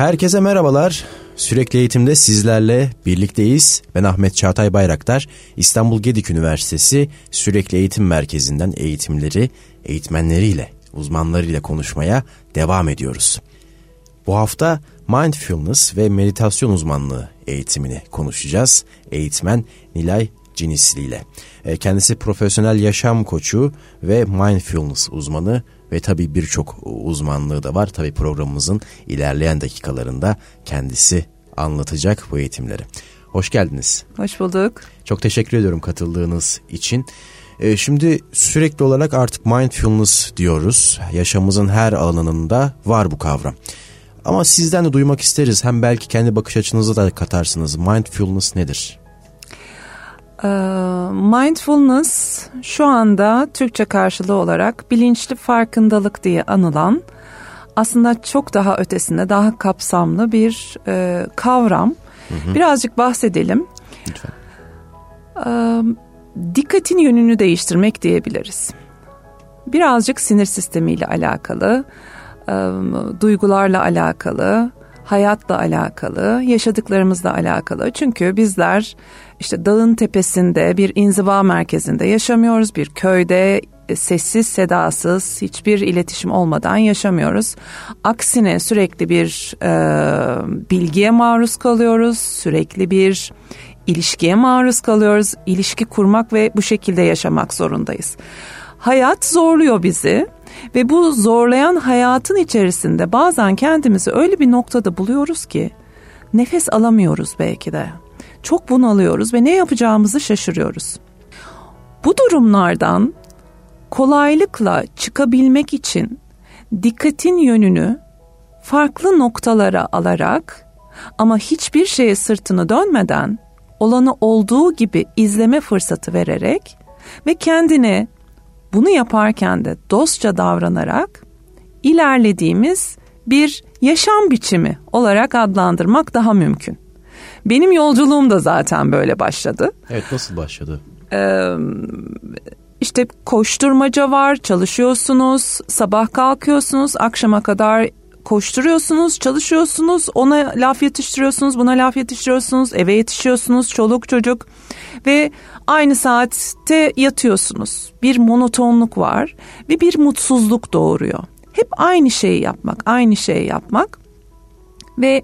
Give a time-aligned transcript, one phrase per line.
[0.00, 1.04] Herkese merhabalar.
[1.36, 3.82] Sürekli eğitimde sizlerle birlikteyiz.
[3.94, 5.28] Ben Ahmet Çağatay Bayraktar.
[5.56, 9.50] İstanbul Gedik Üniversitesi Sürekli Eğitim Merkezi'nden eğitimleri
[9.84, 12.22] eğitmenleriyle, uzmanlarıyla konuşmaya
[12.54, 13.40] devam ediyoruz.
[14.26, 18.84] Bu hafta Mindfulness ve meditasyon uzmanlığı eğitimini konuşacağız.
[19.12, 21.24] Eğitmen Nilay Cinisli ile.
[21.64, 23.72] E, kendisi profesyonel yaşam koçu
[24.02, 25.62] ve mindfulness uzmanı
[25.92, 27.86] ve tabii birçok uzmanlığı da var.
[27.86, 31.26] Tabii programımızın ilerleyen dakikalarında kendisi
[31.56, 32.82] anlatacak bu eğitimleri.
[33.26, 34.04] Hoş geldiniz.
[34.16, 34.80] Hoş bulduk.
[35.04, 37.06] Çok teşekkür ediyorum katıldığınız için.
[37.60, 41.00] E, şimdi sürekli olarak artık mindfulness diyoruz.
[41.12, 43.54] Yaşamımızın her alanında var bu kavram.
[44.24, 45.64] Ama sizden de duymak isteriz.
[45.64, 47.76] Hem belki kendi bakış açınızı da katarsınız.
[47.76, 48.99] Mindfulness nedir?
[50.44, 50.48] Ee,
[51.12, 57.02] mindfulness şu anda Türkçe karşılığı olarak bilinçli farkındalık diye anılan
[57.76, 61.94] aslında çok daha ötesinde daha kapsamlı bir e, kavram.
[62.28, 62.54] Hı hı.
[62.54, 63.66] Birazcık bahsedelim.
[64.08, 64.30] Lütfen.
[65.46, 65.82] Ee,
[66.54, 68.74] dikkatin yönünü değiştirmek diyebiliriz.
[69.66, 71.84] Birazcık sinir sistemiyle alakalı,
[72.48, 72.52] e,
[73.20, 74.70] duygularla alakalı,
[75.04, 77.90] hayatla alakalı, yaşadıklarımızla alakalı.
[77.90, 78.96] Çünkü bizler
[79.40, 82.76] işte dağın tepesinde bir inziva merkezinde yaşamıyoruz.
[82.76, 87.56] Bir köyde e, sessiz sedasız hiçbir iletişim olmadan yaşamıyoruz.
[88.04, 89.70] Aksine sürekli bir e,
[90.70, 92.18] bilgiye maruz kalıyoruz.
[92.18, 93.32] Sürekli bir
[93.86, 95.34] ilişkiye maruz kalıyoruz.
[95.46, 98.16] İlişki kurmak ve bu şekilde yaşamak zorundayız.
[98.78, 100.26] Hayat zorluyor bizi
[100.74, 105.70] ve bu zorlayan hayatın içerisinde bazen kendimizi öyle bir noktada buluyoruz ki
[106.34, 107.86] nefes alamıyoruz belki de
[108.42, 110.96] çok bunalıyoruz ve ne yapacağımızı şaşırıyoruz.
[112.04, 113.14] Bu durumlardan
[113.90, 116.18] kolaylıkla çıkabilmek için
[116.82, 118.00] dikkatin yönünü
[118.62, 120.66] farklı noktalara alarak
[121.18, 123.38] ama hiçbir şeye sırtını dönmeden
[123.80, 126.78] olanı olduğu gibi izleme fırsatı vererek
[127.26, 128.08] ve kendine
[128.72, 131.24] bunu yaparken de dostça davranarak
[131.82, 132.96] ilerlediğimiz
[133.26, 136.78] bir yaşam biçimi olarak adlandırmak daha mümkün.
[137.46, 139.70] Benim yolculuğum da zaten böyle başladı.
[139.90, 140.80] Evet nasıl başladı?
[141.12, 141.54] Ee,
[142.80, 147.88] işte koşturmaca var, çalışıyorsunuz, sabah kalkıyorsunuz, akşama kadar
[148.24, 154.46] koşturuyorsunuz, çalışıyorsunuz, ona laf yetiştiriyorsunuz, buna laf yetiştiriyorsunuz, eve yetişiyorsunuz, çoluk çocuk
[155.06, 155.30] ve
[155.66, 157.92] aynı saatte yatıyorsunuz.
[158.02, 159.36] Bir monotonluk var
[159.68, 161.24] ve bir mutsuzluk doğuruyor.
[161.52, 163.98] Hep aynı şeyi yapmak, aynı şeyi yapmak
[164.98, 165.22] ve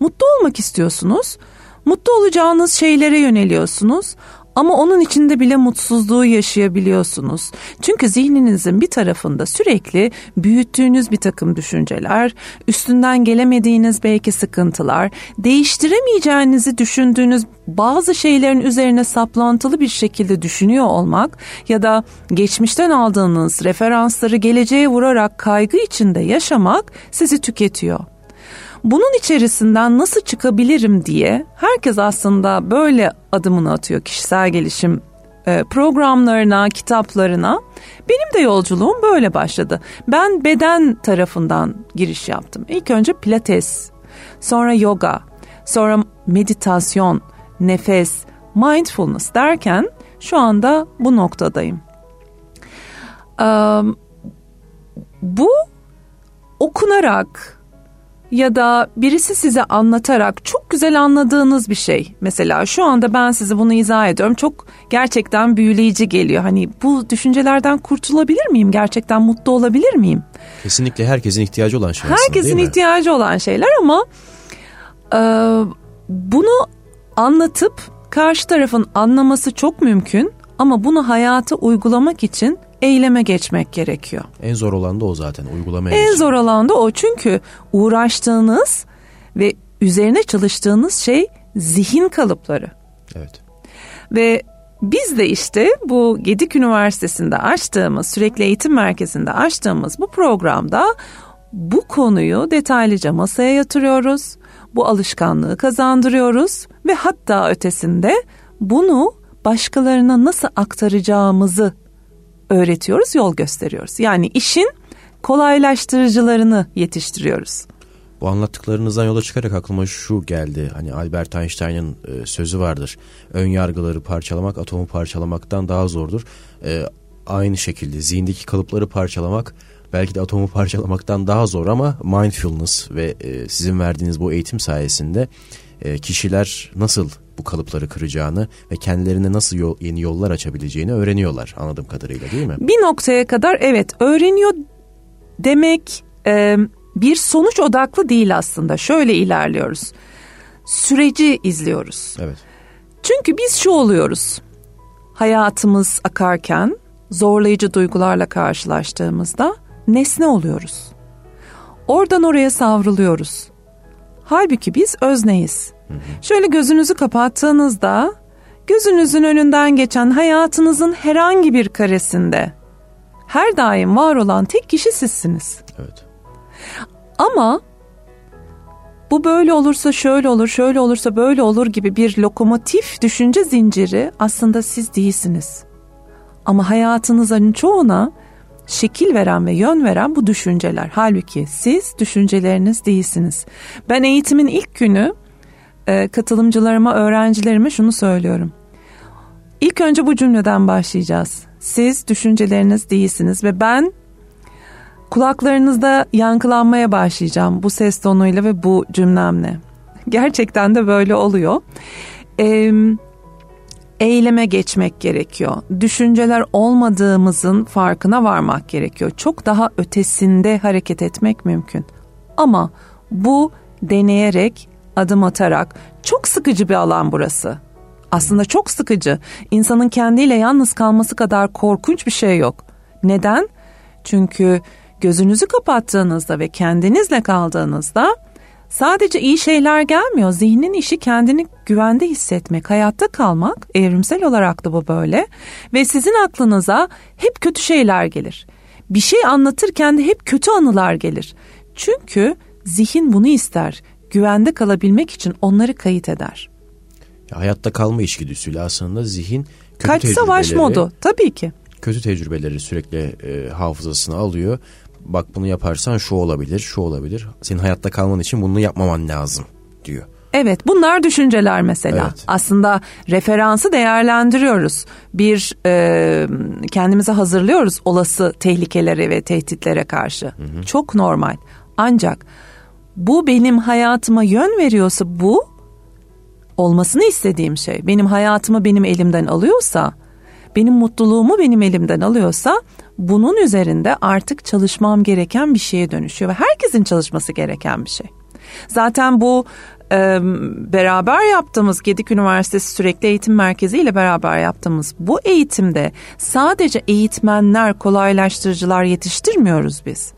[0.00, 1.38] Mutlu olmak istiyorsunuz.
[1.84, 4.14] Mutlu olacağınız şeylere yöneliyorsunuz
[4.58, 7.50] ama onun içinde bile mutsuzluğu yaşayabiliyorsunuz.
[7.82, 12.34] Çünkü zihninizin bir tarafında sürekli büyüttüğünüz bir takım düşünceler,
[12.68, 21.38] üstünden gelemediğiniz belki sıkıntılar, değiştiremeyeceğinizi düşündüğünüz bazı şeylerin üzerine saplantılı bir şekilde düşünüyor olmak
[21.68, 28.17] ya da geçmişten aldığınız referansları geleceğe vurarak kaygı içinde yaşamak sizi tüketiyor.
[28.84, 35.02] Bunun içerisinden nasıl çıkabilirim diye herkes aslında böyle adımını atıyor kişisel gelişim
[35.46, 37.60] e, programlarına, kitaplarına.
[38.08, 39.80] Benim de yolculuğum böyle başladı.
[40.08, 42.64] Ben beden tarafından giriş yaptım.
[42.68, 43.90] İlk önce pilates,
[44.40, 45.20] sonra yoga,
[45.64, 47.20] sonra meditasyon,
[47.60, 48.24] nefes,
[48.54, 49.90] mindfulness derken
[50.20, 51.80] şu anda bu noktadayım.
[55.22, 55.48] Bu
[56.60, 57.57] okunarak,
[58.30, 62.14] ya da birisi size anlatarak çok güzel anladığınız bir şey.
[62.20, 64.34] Mesela şu anda ben size bunu izah ediyorum.
[64.34, 66.42] Çok gerçekten büyüleyici geliyor.
[66.42, 68.70] Hani bu düşüncelerden kurtulabilir miyim?
[68.70, 70.22] Gerçekten mutlu olabilir miyim?
[70.62, 72.16] Kesinlikle herkesin ihtiyacı olan şeyler.
[72.16, 74.04] Herkesin değil ihtiyacı olan şeyler ama
[75.14, 75.20] e,
[76.08, 76.68] bunu
[77.16, 80.32] anlatıp karşı tarafın anlaması çok mümkün.
[80.58, 84.24] Ama bunu hayata uygulamak için eyleme geçmek gerekiyor.
[84.42, 86.18] En zor olan da o zaten uygulamaya En geçmek.
[86.18, 87.40] zor olan da o çünkü
[87.72, 88.84] uğraştığınız
[89.36, 91.26] ve üzerine çalıştığınız şey
[91.56, 92.70] zihin kalıpları.
[93.16, 93.40] Evet.
[94.12, 94.42] Ve
[94.82, 100.84] biz de işte bu Gedik Üniversitesi'nde açtığımız, sürekli eğitim merkezinde açtığımız bu programda
[101.52, 104.36] bu konuyu detaylıca masaya yatırıyoruz.
[104.74, 108.14] Bu alışkanlığı kazandırıyoruz ve hatta ötesinde
[108.60, 109.14] bunu
[109.44, 111.72] başkalarına nasıl aktaracağımızı
[112.50, 114.00] öğretiyoruz, yol gösteriyoruz.
[114.00, 114.70] Yani işin
[115.22, 117.64] kolaylaştırıcılarını yetiştiriyoruz.
[118.20, 120.70] Bu anlattıklarınızdan yola çıkarak aklıma şu geldi.
[120.74, 122.98] Hani Albert Einstein'ın e, sözü vardır.
[123.32, 126.24] Ön yargıları parçalamak atomu parçalamaktan daha zordur.
[126.64, 126.82] E,
[127.26, 129.54] aynı şekilde zihindeki kalıpları parçalamak
[129.92, 135.28] belki de atomu parçalamaktan daha zor ama mindfulness ve e, sizin verdiğiniz bu eğitim sayesinde
[135.82, 141.84] e, kişiler nasıl bu kalıpları kıracağını ve kendilerine nasıl yol, yeni yollar açabileceğini öğreniyorlar anladığım
[141.84, 142.56] kadarıyla değil mi?
[142.60, 144.52] Bir noktaya kadar evet öğreniyor
[145.38, 146.56] demek e,
[146.96, 148.76] bir sonuç odaklı değil aslında.
[148.76, 149.92] Şöyle ilerliyoruz.
[150.66, 152.16] Süreci izliyoruz.
[152.20, 152.36] Evet.
[153.02, 154.42] Çünkü biz şu oluyoruz.
[155.14, 156.76] Hayatımız akarken
[157.10, 159.56] zorlayıcı duygularla karşılaştığımızda
[159.88, 160.92] nesne oluyoruz.
[161.88, 163.48] Oradan oraya savruluyoruz.
[164.24, 165.72] Halbuki biz özneyiz.
[166.22, 168.12] Şöyle gözünüzü kapattığınızda
[168.66, 172.52] gözünüzün önünden geçen hayatınızın herhangi bir karesinde
[173.26, 175.60] her daim var olan tek kişi sizsiniz.
[175.78, 176.04] Evet.
[177.18, 177.60] Ama
[179.10, 184.62] bu böyle olursa şöyle olur, şöyle olursa böyle olur gibi bir lokomotif düşünce zinciri aslında
[184.62, 185.64] siz değilsiniz.
[186.44, 188.12] Ama hayatınızın çoğuna
[188.66, 190.90] şekil veren ve yön veren bu düşünceler.
[190.94, 193.46] Halbuki siz düşünceleriniz değilsiniz.
[193.88, 195.14] Ben eğitimin ilk günü
[195.88, 198.52] e, katılımcılarıma, öğrencilerime şunu söylüyorum.
[199.60, 201.42] İlk önce bu cümleden başlayacağız.
[201.60, 203.92] Siz düşünceleriniz değilsiniz ve ben
[205.10, 209.56] kulaklarınızda yankılanmaya başlayacağım bu ses tonuyla ve bu cümlemle.
[210.08, 211.62] Gerçekten de böyle oluyor.
[212.38, 212.72] Eee
[214.00, 215.56] eyleme geçmek gerekiyor.
[215.80, 219.10] Düşünceler olmadığımızın farkına varmak gerekiyor.
[219.16, 221.84] Çok daha ötesinde hareket etmek mümkün.
[222.36, 222.70] Ama
[223.10, 223.52] bu
[223.82, 224.67] deneyerek,
[224.98, 227.58] adım atarak çok sıkıcı bir alan burası.
[228.12, 229.18] Aslında çok sıkıcı.
[229.50, 232.64] İnsanın kendiyle yalnız kalması kadar korkunç bir şey yok.
[233.02, 233.48] Neden?
[234.04, 234.60] Çünkü
[235.00, 238.16] gözünüzü kapattığınızda ve kendinizle kaldığınızda
[238.68, 240.32] Sadece iyi şeyler gelmiyor.
[240.32, 243.68] Zihnin işi kendini güvende hissetmek, hayatta kalmak.
[243.74, 245.26] Evrimsel olarak da bu böyle.
[245.74, 248.46] Ve sizin aklınıza hep kötü şeyler gelir.
[248.90, 251.34] Bir şey anlatırken de hep kötü anılar gelir.
[251.74, 253.82] Çünkü zihin bunu ister.
[254.10, 256.50] Güvende kalabilmek için onları kayıt eder.
[257.30, 259.46] Ya, hayatta kalma içgüdüsüyle aslında zihin
[259.78, 261.52] kötü Kaç savaş modu tabii ki.
[261.82, 264.58] Kötü tecrübeleri sürekli e, hafızasına alıyor
[265.08, 267.28] bak bunu yaparsan şu olabilir, şu olabilir.
[267.42, 269.44] Senin hayatta kalman için bunu yapmaman lazım
[269.84, 270.06] diyor.
[270.32, 272.08] Evet bunlar düşünceler mesela.
[272.10, 272.24] Evet.
[272.26, 274.84] Aslında referansı değerlendiriyoruz.
[275.14, 276.28] Bir e,
[276.70, 280.26] kendimizi hazırlıyoruz olası tehlikelere ve tehditlere karşı.
[280.26, 280.62] Hı hı.
[280.62, 281.36] Çok normal.
[281.76, 282.26] Ancak
[282.98, 285.44] bu benim hayatıma yön veriyorsa bu
[286.56, 287.86] olmasını istediğim şey.
[287.86, 289.92] Benim hayatımı benim elimden alıyorsa,
[290.56, 292.62] benim mutluluğumu benim elimden alıyorsa
[292.98, 298.06] bunun üzerinde artık çalışmam gereken bir şeye dönüşüyor ve herkesin çalışması gereken bir şey.
[298.68, 299.44] Zaten bu
[299.92, 300.18] e,
[300.72, 308.84] beraber yaptığımız Gedik Üniversitesi Sürekli Eğitim Merkezi ile beraber yaptığımız bu eğitimde sadece eğitmenler, kolaylaştırıcılar
[308.84, 310.17] yetiştirmiyoruz biz.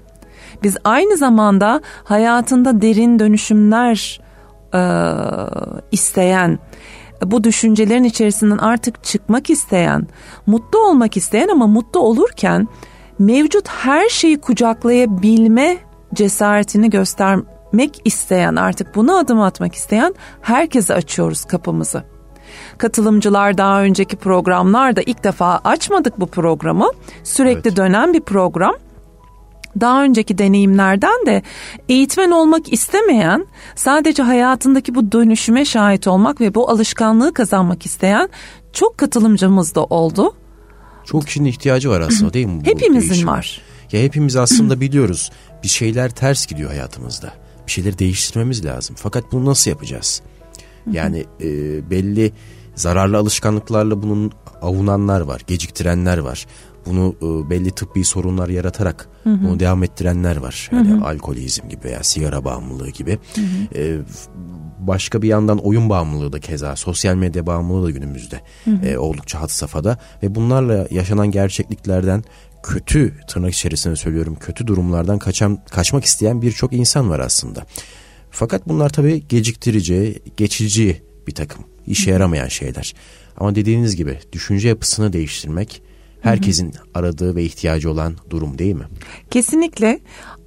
[0.62, 4.21] Biz aynı zamanda hayatında derin dönüşümler
[4.75, 4.83] e,
[5.93, 6.59] isteyen,
[7.25, 10.07] bu düşüncelerin içerisinden artık çıkmak isteyen,
[10.47, 12.69] mutlu olmak isteyen ama mutlu olurken
[13.19, 15.77] mevcut her şeyi kucaklayabilme
[16.15, 22.05] cesaretini göstermek isteyen, artık buna adım atmak isteyen herkese açıyoruz kapımızı.
[22.79, 26.91] Katılımcılar daha önceki programlarda ilk defa açmadık bu programı.
[27.25, 27.77] Sürekli evet.
[27.77, 28.75] dönen bir program
[29.81, 31.43] daha önceki deneyimlerden de
[31.89, 33.46] eğitmen olmak istemeyen,
[33.77, 38.29] sadece hayatındaki bu dönüşüme şahit olmak ve bu alışkanlığı kazanmak isteyen
[38.72, 40.34] çok katılımcımız da oldu.
[41.05, 42.60] Çok kişinin ihtiyacı var aslında değil mi?
[42.65, 43.32] Bu Hepimizin değişime?
[43.32, 43.60] var.
[43.93, 45.31] Ya hepimiz aslında biliyoruz
[45.63, 47.32] bir şeyler ters gidiyor hayatımızda.
[47.67, 48.96] Bir şeyleri değiştirmemiz lazım.
[48.99, 50.22] Fakat bunu nasıl yapacağız?
[50.93, 51.46] Yani e,
[51.91, 52.32] belli
[52.75, 54.32] zararlı alışkanlıklarla bunun
[54.63, 56.46] avunanlar var, geciktirenler var
[56.87, 59.44] bunu e, belli tıbbi sorunlar yaratarak hı hı.
[59.44, 60.69] bunu devam ettirenler var.
[60.72, 61.05] Yani hı hı.
[61.05, 63.19] alkolizm gibi veya sigara bağımlılığı gibi.
[63.34, 63.81] Hı hı.
[63.81, 63.99] E,
[64.79, 68.87] başka bir yandan oyun bağımlılığı da keza sosyal medya bağımlılığı da günümüzde hı hı.
[68.87, 72.25] E, oldukça had safhada ve bunlarla yaşanan gerçekliklerden
[72.63, 77.67] kötü tırnak içerisinde söylüyorum kötü durumlardan kaçan kaçmak isteyen birçok insan var aslında.
[78.31, 82.94] Fakat bunlar tabii geciktirici, geçici bir takım işe yaramayan şeyler.
[83.37, 85.82] Ama dediğiniz gibi düşünce yapısını değiştirmek
[86.20, 88.84] herkesin aradığı ve ihtiyacı olan durum değil mi?
[89.31, 90.00] Kesinlikle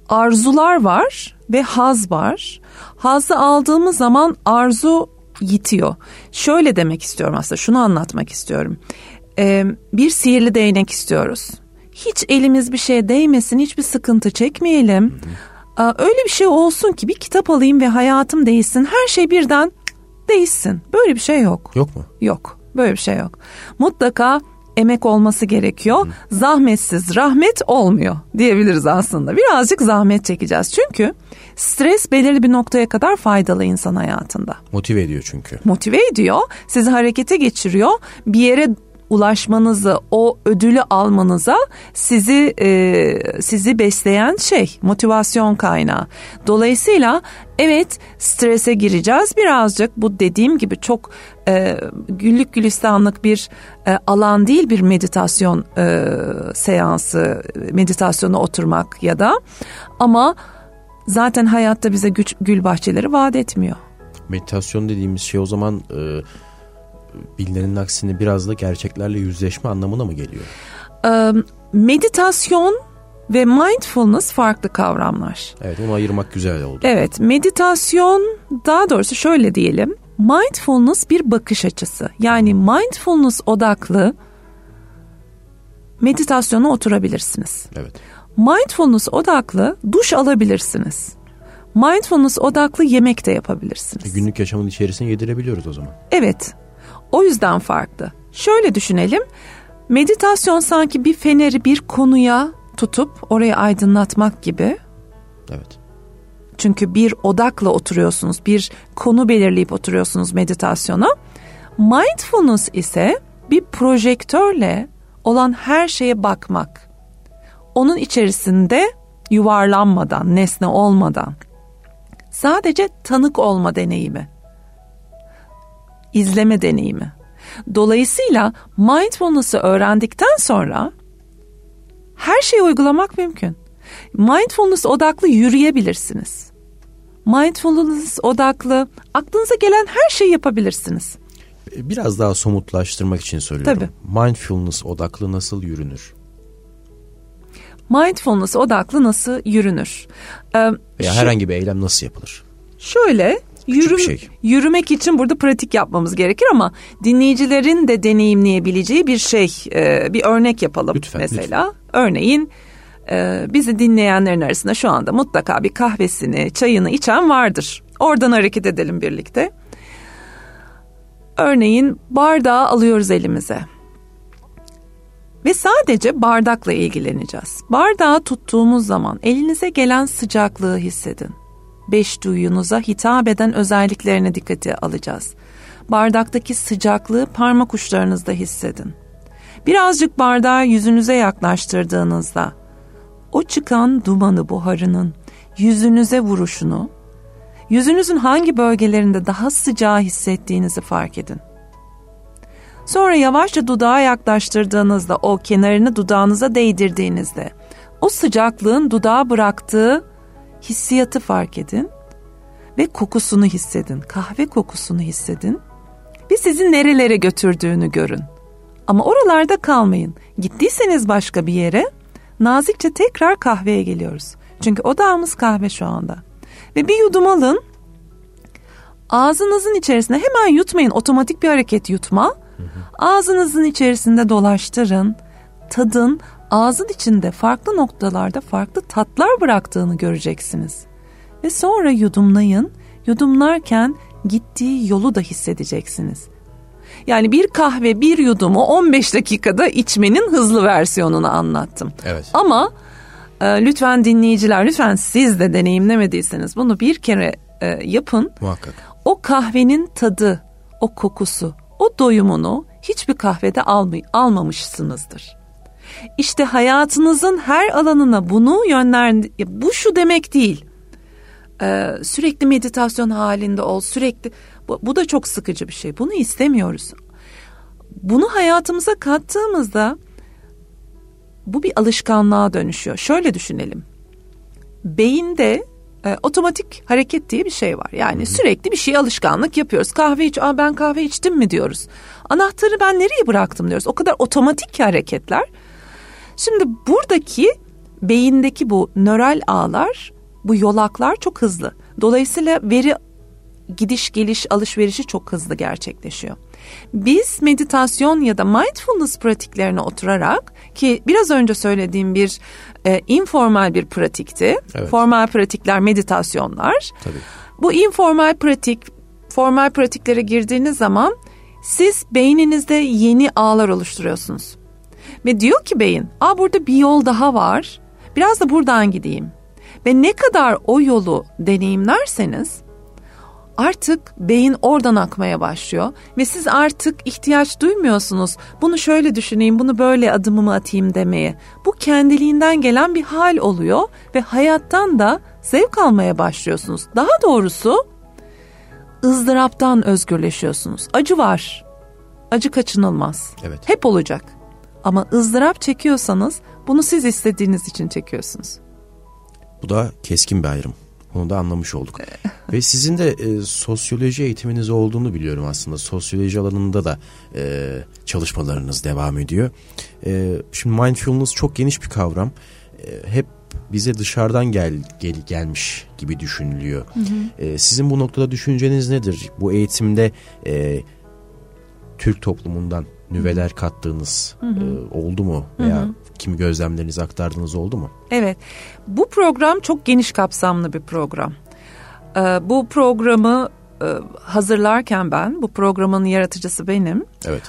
[0.08, 2.60] arzular var ve haz var.
[2.96, 5.94] Hazı aldığımız zaman arzu yitiyor.
[6.32, 8.76] Şöyle demek istiyorum aslında şunu anlatmak istiyorum.
[9.38, 11.50] Ee, bir sihirli değnek istiyoruz.
[11.92, 15.04] Hiç elimiz bir şeye değmesin, hiçbir sıkıntı çekmeyelim.
[15.76, 15.94] Hı hı.
[15.98, 18.84] Öyle bir şey olsun ki bir kitap alayım ve hayatım değişsin.
[18.84, 19.72] Her şey birden
[20.28, 20.80] değişsin.
[20.92, 21.70] Böyle bir şey yok.
[21.74, 22.04] Yok mu?
[22.20, 22.58] Yok.
[22.76, 23.38] Böyle bir şey yok.
[23.78, 24.40] Mutlaka
[24.76, 26.06] emek olması gerekiyor.
[26.30, 29.36] Zahmetsiz rahmet olmuyor diyebiliriz aslında.
[29.36, 30.72] Birazcık zahmet çekeceğiz.
[30.72, 31.14] Çünkü
[31.56, 34.56] stres belirli bir noktaya kadar faydalı insan hayatında.
[34.72, 35.58] Motive ediyor çünkü.
[35.64, 37.90] Motive ediyor, sizi harekete geçiriyor.
[38.26, 38.68] Bir yere
[39.14, 41.56] ulaşmanızı, o ödülü almanıza
[41.92, 46.06] sizi e, sizi besleyen şey, motivasyon kaynağı.
[46.46, 47.22] Dolayısıyla
[47.58, 49.96] evet strese gireceğiz birazcık.
[49.96, 51.10] Bu dediğim gibi çok
[51.48, 51.76] e,
[52.08, 53.48] güllük gülistanlık bir
[53.86, 56.04] e, alan değil bir meditasyon e,
[56.54, 57.42] seansı,
[57.72, 59.40] meditasyona oturmak ya da
[59.98, 60.34] ama
[61.06, 63.76] zaten hayatta bize güç, gül bahçeleri vaat etmiyor.
[64.28, 66.20] Meditasyon dediğimiz şey o zaman e,
[67.38, 70.44] bilinenin aksine biraz da gerçeklerle yüzleşme anlamına mı geliyor?
[71.72, 72.80] Meditasyon
[73.30, 75.54] ve mindfulness farklı kavramlar.
[75.62, 76.80] Evet onu ayırmak güzel oldu.
[76.82, 79.94] Evet meditasyon daha doğrusu şöyle diyelim.
[80.18, 82.08] Mindfulness bir bakış açısı.
[82.18, 84.14] Yani mindfulness odaklı
[86.00, 87.66] meditasyona oturabilirsiniz.
[87.76, 87.92] Evet.
[88.36, 91.12] Mindfulness odaklı duş alabilirsiniz.
[91.74, 94.12] Mindfulness odaklı yemek de yapabilirsiniz.
[94.14, 95.90] Günlük yaşamın içerisine yedirebiliyoruz o zaman.
[96.10, 96.54] Evet.
[97.14, 98.12] O yüzden farklı.
[98.32, 99.22] Şöyle düşünelim.
[99.88, 104.78] Meditasyon sanki bir feneri bir konuya tutup orayı aydınlatmak gibi.
[105.50, 105.78] Evet.
[106.58, 111.08] Çünkü bir odakla oturuyorsunuz, bir konu belirleyip oturuyorsunuz meditasyona.
[111.78, 114.88] Mindfulness ise bir projektörle
[115.24, 116.90] olan her şeye bakmak.
[117.74, 118.92] Onun içerisinde
[119.30, 121.34] yuvarlanmadan, nesne olmadan.
[122.30, 124.33] Sadece tanık olma deneyimi
[126.14, 127.12] izleme deneyimi.
[127.74, 130.92] Dolayısıyla mindfulness'ı öğrendikten sonra
[132.16, 133.56] her şeyi uygulamak mümkün.
[134.12, 136.50] Mindfulness odaklı yürüyebilirsiniz.
[137.26, 141.16] Mindfulness odaklı aklınıza gelen her şeyi yapabilirsiniz.
[141.76, 143.74] Biraz daha somutlaştırmak için soruyorum.
[143.74, 143.88] Tabii.
[144.24, 146.14] Mindfulness odaklı nasıl yürünür?
[147.90, 150.06] Mindfulness odaklı nasıl yürünür?
[150.54, 150.58] Ee,
[151.00, 152.44] Veya şu, herhangi bir eylem nasıl yapılır?
[152.78, 154.28] Şöyle Yürüm, şey.
[154.42, 156.72] Yürümek için burada pratik yapmamız gerekir ama
[157.04, 161.66] dinleyicilerin de deneyimleyebileceği bir şey, e, bir örnek yapalım lütfen, mesela.
[161.66, 162.02] Lütfen.
[162.02, 162.50] Örneğin
[163.10, 167.82] e, bizi dinleyenlerin arasında şu anda mutlaka bir kahvesini, çayını içen vardır.
[168.00, 169.50] Oradan hareket edelim birlikte.
[171.36, 173.58] Örneğin bardağı alıyoruz elimize.
[175.44, 177.60] Ve sadece bardakla ilgileneceğiz.
[177.70, 181.43] Bardağı tuttuğumuz zaman elinize gelen sıcaklığı hissedin
[181.88, 185.34] beş duyunuza hitap eden özelliklerine dikkate alacağız.
[185.88, 188.94] Bardaktaki sıcaklığı parmak uçlarınızda hissedin.
[189.66, 192.52] Birazcık bardağı yüzünüze yaklaştırdığınızda
[193.32, 195.14] o çıkan dumanı buharının
[195.58, 196.90] yüzünüze vuruşunu,
[197.70, 201.40] yüzünüzün hangi bölgelerinde daha sıcağı hissettiğinizi fark edin.
[202.86, 207.50] Sonra yavaşça dudağa yaklaştırdığınızda o kenarını dudağınıza değdirdiğinizde
[208.00, 210.04] o sıcaklığın dudağa bıraktığı
[210.68, 211.90] hissiyatı fark edin
[212.78, 214.00] ve kokusunu hissedin.
[214.00, 215.60] Kahve kokusunu hissedin
[216.30, 218.20] ve sizi nerelere götürdüğünü görün.
[218.86, 220.14] Ama oralarda kalmayın.
[220.38, 221.90] Gittiyseniz başka bir yere
[222.40, 224.34] nazikçe tekrar kahveye geliyoruz.
[224.60, 226.16] Çünkü odağımız kahve şu anda.
[226.76, 227.62] Ve bir yudum alın.
[229.10, 230.90] Ağzınızın içerisine hemen yutmayın.
[230.90, 232.34] Otomatik bir hareket yutma.
[232.98, 235.16] Ağzınızın içerisinde dolaştırın.
[235.70, 236.20] Tadın
[236.54, 240.86] ağzın içinde farklı noktalarda farklı tatlar bıraktığını göreceksiniz.
[241.44, 242.72] Ve sonra yudumlayın.
[243.06, 243.94] Yudumlarken
[244.24, 246.28] gittiği yolu da hissedeceksiniz.
[247.06, 251.92] Yani bir kahve bir yudumu 15 dakikada içmenin hızlı versiyonunu anlattım.
[252.04, 252.30] Evet.
[252.34, 252.72] Ama
[253.40, 258.30] e, lütfen dinleyiciler lütfen siz de deneyimlemediyseniz bunu bir kere e, yapın.
[258.40, 258.74] Muhakkak.
[259.04, 260.44] O kahvenin tadı,
[260.80, 265.43] o kokusu, o doyumunu hiçbir kahvede almay almamışsınızdır.
[266.18, 269.14] İşte hayatınızın her alanına bunu yönler
[269.46, 270.64] bu şu demek değil.
[271.62, 274.32] Ee, sürekli meditasyon halinde ol, sürekli
[274.68, 275.98] bu, bu da çok sıkıcı bir şey.
[275.98, 276.92] Bunu istemiyoruz.
[278.02, 279.98] Bunu hayatımıza kattığımızda
[281.46, 282.96] bu bir alışkanlığa dönüşüyor.
[282.96, 283.84] Şöyle düşünelim.
[284.84, 285.64] Beyinde
[286.06, 287.90] e, otomatik hareket diye bir şey var.
[287.92, 288.26] Yani Hı-hı.
[288.26, 289.92] sürekli bir şey alışkanlık yapıyoruz.
[289.92, 291.86] Kahve iç, Aa, ben kahve içtim mi diyoruz.
[292.30, 293.86] Anahtarı ben nereye bıraktım diyoruz.
[293.86, 295.44] O kadar otomatik hareketler.
[296.36, 297.50] Şimdi buradaki
[298.02, 300.12] beyindeki bu nöral ağlar,
[300.44, 301.74] bu yolaklar çok hızlı.
[302.00, 302.94] Dolayısıyla veri
[303.76, 306.36] gidiş geliş alışverişi çok hızlı gerçekleşiyor.
[306.94, 312.38] Biz meditasyon ya da mindfulness pratiklerine oturarak ki biraz önce söylediğim bir
[312.86, 314.56] e, informal bir pratikti.
[314.74, 314.88] Evet.
[314.88, 316.90] Formal pratikler meditasyonlar.
[317.04, 317.18] Tabii.
[317.62, 318.82] Bu informal pratik
[319.28, 321.16] formal pratiklere girdiğiniz zaman
[321.62, 324.56] siz beyninizde yeni ağlar oluşturuyorsunuz
[325.24, 327.80] Ve diyor ki beyin, aa burada bir yol daha var.
[328.16, 329.32] Biraz da buradan gideyim.
[329.86, 332.64] Ve ne kadar o yolu deneyimlerseniz
[333.56, 338.36] artık beyin oradan akmaya başlıyor ve siz artık ihtiyaç duymuyorsunuz.
[338.62, 341.38] Bunu şöyle düşüneyim, bunu böyle adımımı atayım demeye.
[341.66, 343.82] Bu kendiliğinden gelen bir hal oluyor
[344.14, 346.86] ve hayattan da zevk almaya başlıyorsunuz.
[346.96, 347.86] Daha doğrusu
[349.04, 350.88] ızdıraptan özgürleşiyorsunuz.
[350.92, 351.64] Acı var.
[352.30, 353.32] Acı kaçınılmaz.
[353.46, 353.58] Evet.
[353.66, 354.24] Hep olacak.
[354.84, 358.58] Ama ızdırap çekiyorsanız bunu siz istediğiniz için çekiyorsunuz.
[359.62, 360.74] Bu da keskin bir ayrım.
[361.14, 362.00] Onu da anlamış olduk.
[362.52, 365.78] Ve sizin de e, sosyoloji eğitiminiz olduğunu biliyorum aslında.
[365.78, 366.98] Sosyoloji alanında da
[367.34, 367.72] e,
[368.06, 369.50] çalışmalarınız devam ediyor.
[370.06, 372.30] E, şimdi mindfulness çok geniş bir kavram.
[372.86, 373.26] E, hep
[373.72, 376.86] bize dışarıdan gel, gel gelmiş gibi düşünülüyor.
[376.94, 377.44] Hı hı.
[377.44, 379.30] E, sizin bu noktada düşünceniz nedir?
[379.40, 380.12] Bu eğitimde
[380.46, 380.80] e,
[381.98, 384.64] Türk toplumundan nüveler kattığınız hı hı.
[384.64, 385.94] E, oldu mu veya hı hı.
[386.18, 387.90] kimi gözlemlerinizi aktardığınız oldu mu?
[388.10, 388.36] Evet.
[388.86, 391.32] Bu program çok geniş kapsamlı bir program.
[392.16, 393.48] Ee, bu programı
[393.82, 393.86] e,
[394.20, 397.04] hazırlarken ben, bu programın yaratıcısı benim.
[397.26, 397.42] Evet.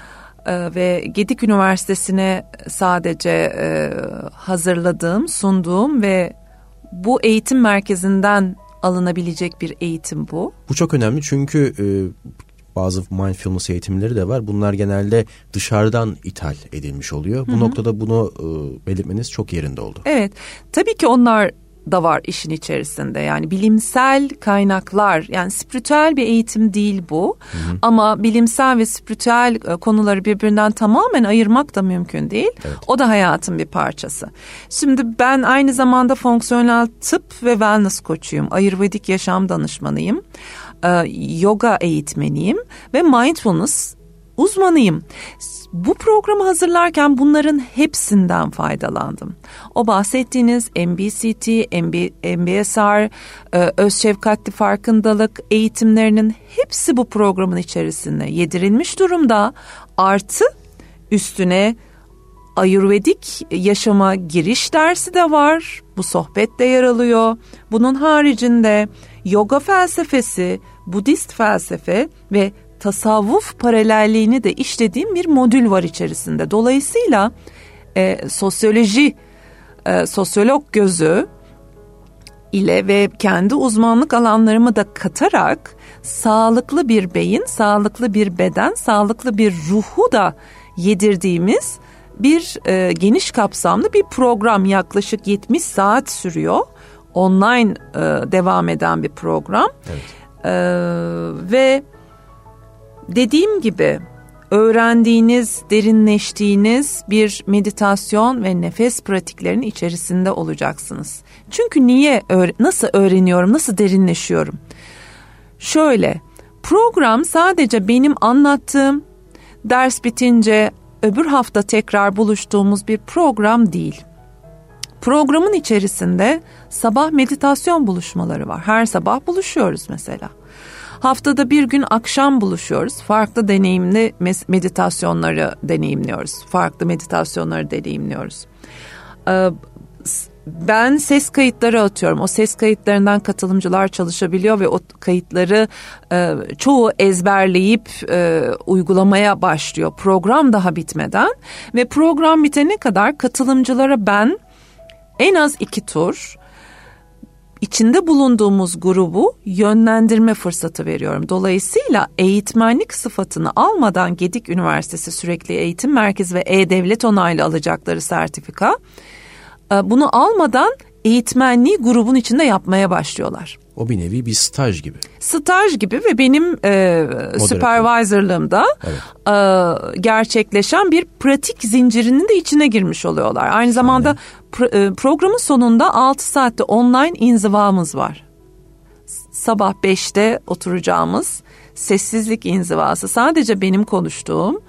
[0.45, 3.93] Ee, ve Gedik Üniversitesi'ne sadece e,
[4.34, 6.34] hazırladığım, sunduğum ve
[6.91, 10.53] bu eğitim merkezinden alınabilecek bir eğitim bu.
[10.69, 11.86] Bu çok önemli çünkü e,
[12.75, 14.48] bazı mindfulness eğitimleri de var.
[14.48, 17.48] Bunlar genelde dışarıdan ithal edilmiş oluyor.
[17.48, 17.60] Bu Hı-hı.
[17.60, 18.46] noktada bunu e,
[18.88, 20.00] belirtmeniz çok yerinde oldu.
[20.05, 20.32] Evet.
[20.72, 21.51] Tabii ki onlar
[21.91, 23.20] da var işin içerisinde.
[23.20, 27.38] Yani bilimsel kaynaklar yani spiritüel bir eğitim değil bu.
[27.51, 27.77] Hı hı.
[27.82, 32.51] Ama bilimsel ve spiritüel e, konuları birbirinden tamamen ayırmak da mümkün değil.
[32.65, 32.77] Evet.
[32.88, 34.29] O da hayatın bir parçası.
[34.70, 38.48] Şimdi ben aynı zamanda fonksiyonel tıp ve wellness koçuyum.
[38.51, 40.22] Ayurvedik yaşam danışmanıyım.
[40.86, 42.58] E, yoga eğitmeniyim
[42.94, 43.96] ve mindfulness
[44.38, 45.04] uzmanıyım.
[45.74, 49.36] Bu programı hazırlarken bunların hepsinden faydalandım.
[49.76, 53.10] O bahsettiğiniz MBCT, MB, MBSR,
[53.54, 59.54] e, öz şefkatli farkındalık eğitimlerinin hepsi bu programın içerisinde yedirilmiş durumda.
[59.98, 60.45] Artı
[61.12, 61.76] üstüne
[62.56, 65.82] Ayurvedik yaşama giriş dersi de var.
[65.98, 67.38] Bu sohbet de yer alıyor.
[67.71, 68.88] Bunun haricinde
[69.26, 76.52] yoga felsefesi, Budist felsefe ve tasavvuf paralelliğini de işlediğim bir modül var içerisinde.
[76.52, 77.32] Dolayısıyla
[77.98, 79.15] e, sosyoloji,
[79.86, 81.28] e, sosyolog gözü
[82.52, 89.54] ile ve kendi uzmanlık alanlarımı da katarak sağlıklı bir beyin, sağlıklı bir beden, sağlıklı bir
[89.69, 90.36] ruhu da
[90.78, 91.80] yedirdiğimiz
[92.19, 96.60] bir e, geniş kapsamlı bir program yaklaşık 70 saat sürüyor.
[97.13, 98.00] Online e,
[98.32, 99.69] devam eden bir program.
[99.89, 100.25] Evet.
[100.45, 100.51] E,
[101.51, 101.84] ve
[103.10, 103.99] dediğim gibi
[104.51, 111.21] öğrendiğiniz, derinleştiğiniz bir meditasyon ve nefes pratiklerinin içerisinde olacaksınız.
[111.51, 112.21] Çünkü niye
[112.60, 114.55] nasıl öğreniyorum, nasıl derinleşiyorum?
[115.60, 116.21] Şöyle,
[116.63, 119.03] program sadece benim anlattığım
[119.65, 120.71] ders bitince
[121.03, 124.01] öbür hafta tekrar buluştuğumuz bir program değil.
[125.06, 128.62] Programın içerisinde sabah meditasyon buluşmaları var.
[128.62, 130.30] Her sabah buluşuyoruz mesela.
[131.00, 133.02] Haftada bir gün akşam buluşuyoruz.
[133.02, 134.13] Farklı deneyimli
[134.48, 136.46] meditasyonları deneyimliyoruz.
[136.46, 138.46] Farklı meditasyonları deneyimliyoruz.
[139.28, 139.50] Ee,
[140.48, 142.22] ben ses kayıtları atıyorum.
[142.22, 145.68] O ses kayıtlarından katılımcılar çalışabiliyor ve o kayıtları
[146.12, 149.94] e, çoğu ezberleyip e, uygulamaya başlıyor.
[149.98, 151.30] Program daha bitmeden
[151.76, 154.39] ve program bitene kadar katılımcılara ben
[155.19, 156.36] en az iki tur
[157.62, 161.30] içinde bulunduğumuz grubu yönlendirme fırsatı veriyorum.
[161.30, 168.78] Dolayısıyla eğitmenlik sıfatını almadan Gedik Üniversitesi Sürekli Eğitim Merkezi ve E-Devlet onaylı alacakları sertifika
[169.71, 170.71] e, bunu almadan
[171.06, 173.60] eğitmenliği grubun içinde yapmaya başlıyorlar.
[173.76, 174.98] O bir nevi bir staj gibi.
[175.20, 177.08] Staj gibi ve benim e,
[177.39, 179.00] supervisorlığımda evet.
[179.28, 183.50] e, gerçekleşen bir pratik zincirinin de içine girmiş oluyorlar.
[183.52, 184.15] Aynı zamanda
[184.52, 188.26] pro, e, programın sonunda 6 saatte online inzivamız var.
[189.32, 191.44] Sabah 5'te oturacağımız
[191.76, 194.60] sessizlik inzivası sadece benim konuştuğum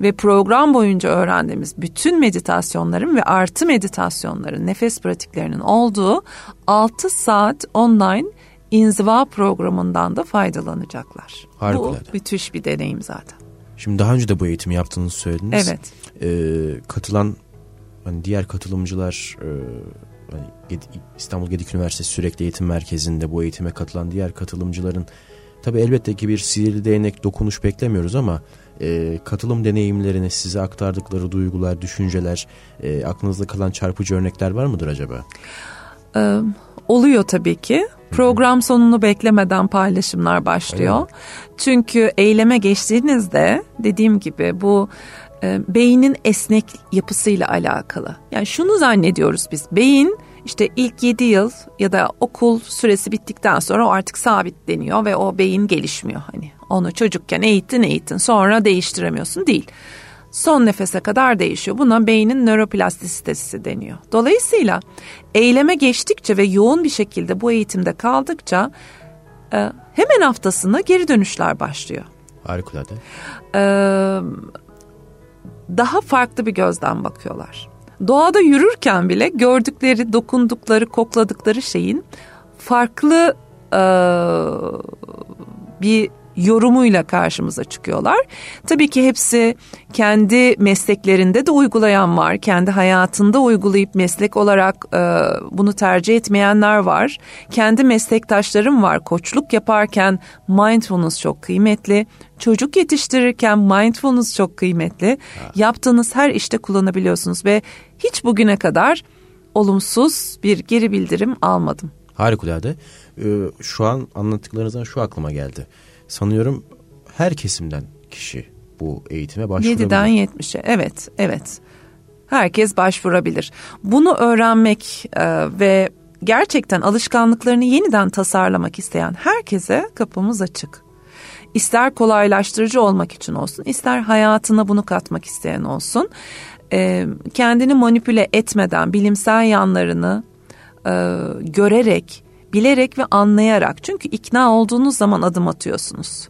[0.00, 6.22] ve program boyunca öğrendiğimiz bütün meditasyonların ve artı meditasyonların nefes pratiklerinin olduğu
[6.66, 8.26] 6 saat online
[8.70, 11.48] inziva programından da faydalanacaklar.
[11.58, 12.00] Harikulade.
[12.08, 13.38] Bu müthiş bir deneyim zaten.
[13.76, 15.68] Şimdi daha önce de bu eğitimi yaptığınızı söylediniz.
[15.68, 15.92] Evet.
[16.22, 17.36] Ee, katılan
[18.04, 19.48] hani diğer katılımcılar e,
[20.30, 20.44] hani
[21.18, 25.06] İstanbul Gedik Üniversitesi Sürekli Eğitim Merkezi'nde bu eğitime katılan diğer katılımcıların
[25.62, 28.42] tabi elbette ki bir sihirli değnek dokunuş beklemiyoruz ama
[28.80, 32.46] e, katılım deneyimlerini size aktardıkları duygular, düşünceler,
[32.82, 35.24] e, aklınızda kalan çarpıcı örnekler var mıdır acaba?
[36.16, 36.38] Ee,
[36.88, 37.88] oluyor tabii ki.
[38.10, 40.98] Program sonunu beklemeden paylaşımlar başlıyor.
[41.00, 41.14] Evet.
[41.58, 44.88] Çünkü eyleme geçtiğinizde dediğim gibi bu
[45.42, 48.16] e, beynin esnek yapısıyla alakalı.
[48.32, 49.66] Yani şunu zannediyoruz biz.
[49.72, 55.16] Beyin işte ilk 7 yıl ya da okul süresi bittikten sonra o artık sabitleniyor ve
[55.16, 56.20] o beyin gelişmiyor.
[56.32, 59.66] Hani onu çocukken eğittin eğittin sonra değiştiremiyorsun değil.
[60.30, 61.78] Son nefese kadar değişiyor.
[61.78, 63.98] Buna beynin nöroplastisitesi deniyor.
[64.12, 64.80] Dolayısıyla
[65.34, 68.70] eyleme geçtikçe ve yoğun bir şekilde bu eğitimde kaldıkça
[69.52, 72.04] e, hemen haftasında geri dönüşler başlıyor.
[72.44, 72.94] Harikulade.
[73.54, 74.20] Ee,
[75.76, 77.67] daha farklı bir gözden bakıyorlar.
[78.06, 82.04] Doğada yürürken bile gördükleri, dokundukları, kokladıkları şeyin
[82.58, 83.36] farklı
[83.72, 83.82] e,
[85.82, 88.18] bir yorumuyla karşımıza çıkıyorlar.
[88.66, 89.56] Tabii ki hepsi
[89.92, 92.38] kendi mesleklerinde de uygulayan var.
[92.38, 94.98] Kendi hayatında uygulayıp meslek olarak e,
[95.50, 97.18] bunu tercih etmeyenler var.
[97.50, 99.04] Kendi meslektaşlarım var.
[99.04, 102.06] Koçluk yaparken mindfulness çok kıymetli.
[102.38, 105.18] Çocuk yetiştirirken mindfulness çok kıymetli.
[105.38, 105.52] Ha.
[105.54, 107.62] Yaptığınız her işte kullanabiliyorsunuz ve
[107.98, 109.02] hiç bugüne kadar
[109.54, 111.90] olumsuz bir geri bildirim almadım.
[112.14, 112.76] Harikulade.
[113.24, 115.66] Ee, şu an anlattıklarınızdan şu aklıma geldi
[116.08, 116.64] sanıyorum
[117.16, 118.46] her kesimden kişi
[118.80, 119.86] bu eğitime başvurabilir.
[119.86, 121.60] 7'den 70'e evet evet
[122.26, 123.52] herkes başvurabilir.
[123.84, 125.88] Bunu öğrenmek e, ve
[126.24, 130.82] gerçekten alışkanlıklarını yeniden tasarlamak isteyen herkese kapımız açık.
[131.54, 136.08] İster kolaylaştırıcı olmak için olsun, ister hayatına bunu katmak isteyen olsun.
[136.72, 140.24] E, kendini manipüle etmeden bilimsel yanlarını
[140.86, 140.92] e,
[141.40, 146.28] görerek bilerek ve anlayarak çünkü ikna olduğunuz zaman adım atıyorsunuz.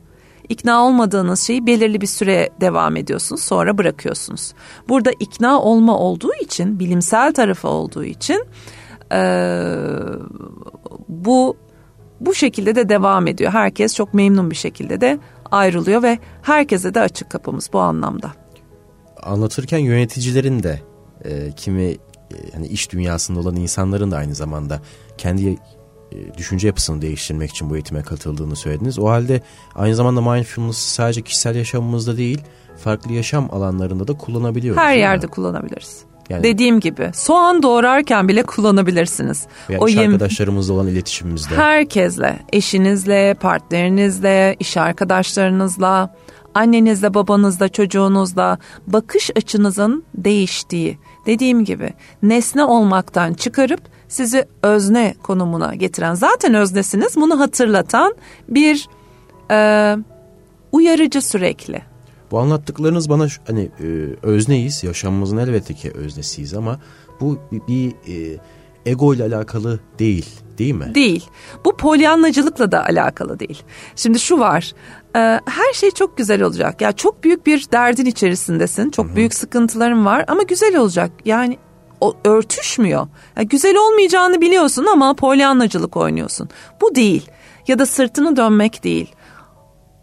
[0.49, 4.53] İkna olmadığınız şeyi belirli bir süre devam ediyorsunuz sonra bırakıyorsunuz.
[4.89, 8.47] Burada ikna olma olduğu için bilimsel tarafı olduğu için
[9.13, 9.73] ee,
[11.09, 11.57] bu
[12.21, 13.53] bu şekilde de devam ediyor.
[13.53, 15.19] Herkes çok memnun bir şekilde de
[15.51, 18.33] ayrılıyor ve herkese de açık kapımız bu anlamda.
[19.23, 20.81] Anlatırken yöneticilerin de
[21.25, 21.97] e, kimi e,
[22.53, 24.81] hani iş dünyasında olan insanların da aynı zamanda
[25.19, 25.59] kendi
[26.37, 28.99] düşünce yapısını değiştirmek için bu eğitime katıldığını söylediniz.
[28.99, 29.43] O halde
[29.75, 32.41] aynı zamanda mindfulness sadece kişisel yaşamımızda değil,
[32.77, 34.83] farklı yaşam alanlarında da kullanabiliyoruz.
[34.83, 35.33] Her yerde mi?
[35.33, 36.09] kullanabiliriz.
[36.29, 39.47] Yani, Dediğim gibi soğan doğrarken bile kullanabilirsiniz.
[39.69, 41.55] Yani o iş arkadaşlarımızla olan iletişimimizde.
[41.55, 46.15] Herkesle, eşinizle, partnerinizle, iş arkadaşlarınızla,
[46.55, 50.99] annenizle, babanızla, çocuğunuzla bakış açınızın değiştiği.
[51.27, 51.93] Dediğim gibi
[52.23, 58.15] nesne olmaktan çıkarıp sizi özne konumuna getiren zaten öznesiniz bunu hatırlatan
[58.49, 58.89] bir
[59.51, 59.97] e,
[60.73, 61.83] uyarıcı sürekli.
[62.31, 63.87] Bu anlattıklarınız bana hani e,
[64.23, 66.81] özneyiz yaşamımızın elbette ki öznesiyiz ama
[67.21, 68.39] bu bir, bir e,
[68.87, 70.27] ego ile alakalı değil
[70.59, 70.95] değil mi?
[70.95, 71.27] Değil.
[71.65, 73.63] Bu polyanlacılıkla da alakalı değil.
[73.97, 74.73] Şimdi şu var.
[75.17, 76.81] E, her şey çok güzel olacak.
[76.81, 78.91] Ya çok büyük bir derdin içerisindesin.
[78.91, 79.17] Çok Hı-hı.
[79.17, 81.11] büyük sıkıntıların var ama güzel olacak.
[81.25, 81.59] Yani
[82.01, 83.07] o örtüşmüyor.
[83.37, 86.49] Yani güzel olmayacağını biliyorsun ama polyanlacılık oynuyorsun.
[86.81, 87.31] Bu değil.
[87.69, 89.15] Ya da sırtını dönmek değil.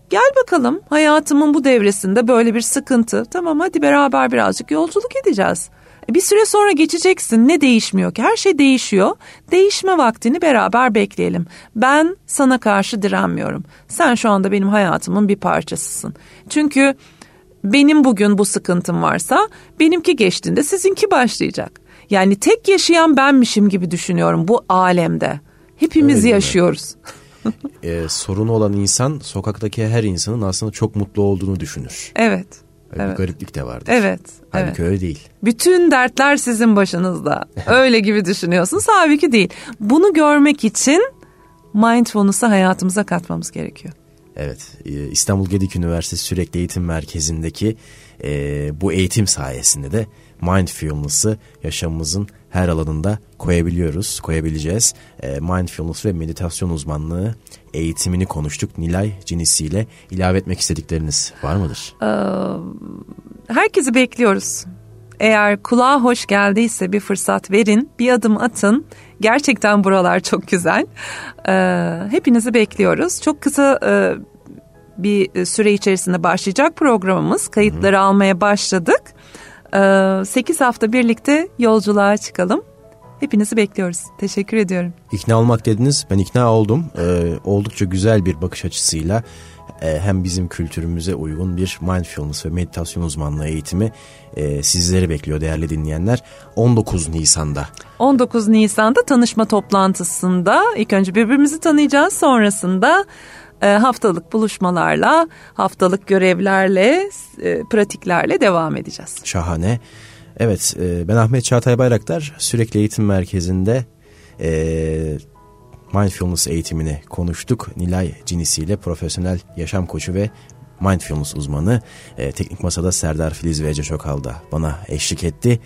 [0.09, 3.25] Gel bakalım hayatımın bu devresinde böyle bir sıkıntı.
[3.31, 5.69] Tamam hadi beraber birazcık yolculuk edeceğiz.
[6.09, 7.47] E, bir süre sonra geçeceksin.
[7.47, 8.23] Ne değişmiyor ki?
[8.23, 9.15] Her şey değişiyor.
[9.51, 11.45] Değişme vaktini beraber bekleyelim.
[11.75, 13.63] Ben sana karşı direnmiyorum.
[13.87, 16.13] Sen şu anda benim hayatımın bir parçasısın.
[16.49, 16.95] Çünkü
[17.63, 21.84] benim bugün bu sıkıntım varsa benimki geçtiğinde sizinki başlayacak.
[22.09, 25.39] Yani tek yaşayan benmişim gibi düşünüyorum bu alemde.
[25.75, 26.95] Hepimiz Öyle yaşıyoruz.
[27.83, 32.11] ee, sorunu olan insan sokaktaki her insanın aslında çok mutlu olduğunu düşünür.
[32.15, 32.47] Evet.
[32.91, 33.11] Öyle evet.
[33.11, 33.91] bir gariplik de vardır.
[33.91, 34.21] Evet.
[34.49, 34.91] Halbuki evet.
[34.91, 35.19] öyle değil.
[35.43, 37.45] Bütün dertler sizin başınızda.
[37.67, 38.83] öyle gibi düşünüyorsunuz.
[38.87, 39.49] Halbuki değil.
[39.79, 41.01] Bunu görmek için
[41.73, 43.93] mindfulness'ı hayatımıza katmamız gerekiyor.
[44.35, 47.77] Evet, e, İstanbul Gedik Üniversitesi Sürekli Eğitim Merkezi'ndeki
[48.23, 50.07] e, bu eğitim sayesinde de
[50.41, 54.93] mindfulness'ı yaşamımızın her alanında koyabiliyoruz, koyabileceğiz.
[55.23, 57.35] E, mindfulness ve meditasyon uzmanlığı
[57.73, 58.77] eğitimini konuştuk.
[58.77, 61.95] Nilay Cinisi ile ilave etmek istedikleriniz var mıdır?
[62.01, 64.65] Ee, herkesi bekliyoruz.
[65.19, 68.85] Eğer kulağa hoş geldiyse bir fırsat verin, bir adım atın.
[69.21, 70.85] Gerçekten buralar çok güzel.
[71.47, 73.21] Ee, hepinizi bekliyoruz.
[73.21, 73.91] Çok kısa e,
[74.97, 77.47] bir süre içerisinde başlayacak programımız.
[77.47, 78.03] Kayıtları Hı-hı.
[78.03, 79.01] almaya başladık.
[80.25, 82.63] 8 ee, hafta birlikte yolculuğa çıkalım.
[83.19, 83.99] Hepinizi bekliyoruz.
[84.17, 84.93] Teşekkür ediyorum.
[85.11, 86.05] İkna olmak dediniz.
[86.11, 86.85] Ben ikna oldum.
[86.97, 89.23] Ee, oldukça güzel bir bakış açısıyla
[89.81, 93.91] e, hem bizim kültürümüze uygun bir mindfulness ve meditasyon uzmanlığı eğitimi
[94.35, 96.23] e, sizleri bekliyor değerli dinleyenler.
[96.55, 97.67] 19 Nisan'da.
[97.99, 102.13] 19 Nisan'da tanışma toplantısında ilk önce birbirimizi tanıyacağız.
[102.13, 103.05] Sonrasında
[103.61, 107.09] haftalık buluşmalarla, haftalık görevlerle,
[107.41, 109.15] e, pratiklerle devam edeceğiz.
[109.23, 109.79] Şahane.
[110.37, 113.85] Evet e, ben Ahmet Çağatay Bayraktar sürekli eğitim merkezinde
[114.39, 115.17] e,
[115.93, 117.77] mindfulness eğitimini konuştuk.
[117.77, 120.29] Nilay Cinisi ile profesyonel yaşam koçu ve
[120.79, 121.81] mindfulness uzmanı
[122.17, 125.59] e, teknik masada Serdar Filiz ve Ece da bana eşlik etti.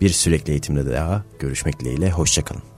[0.00, 2.77] Bir sürekli eğitimde daha görüşmek dileğiyle hoşçakalın.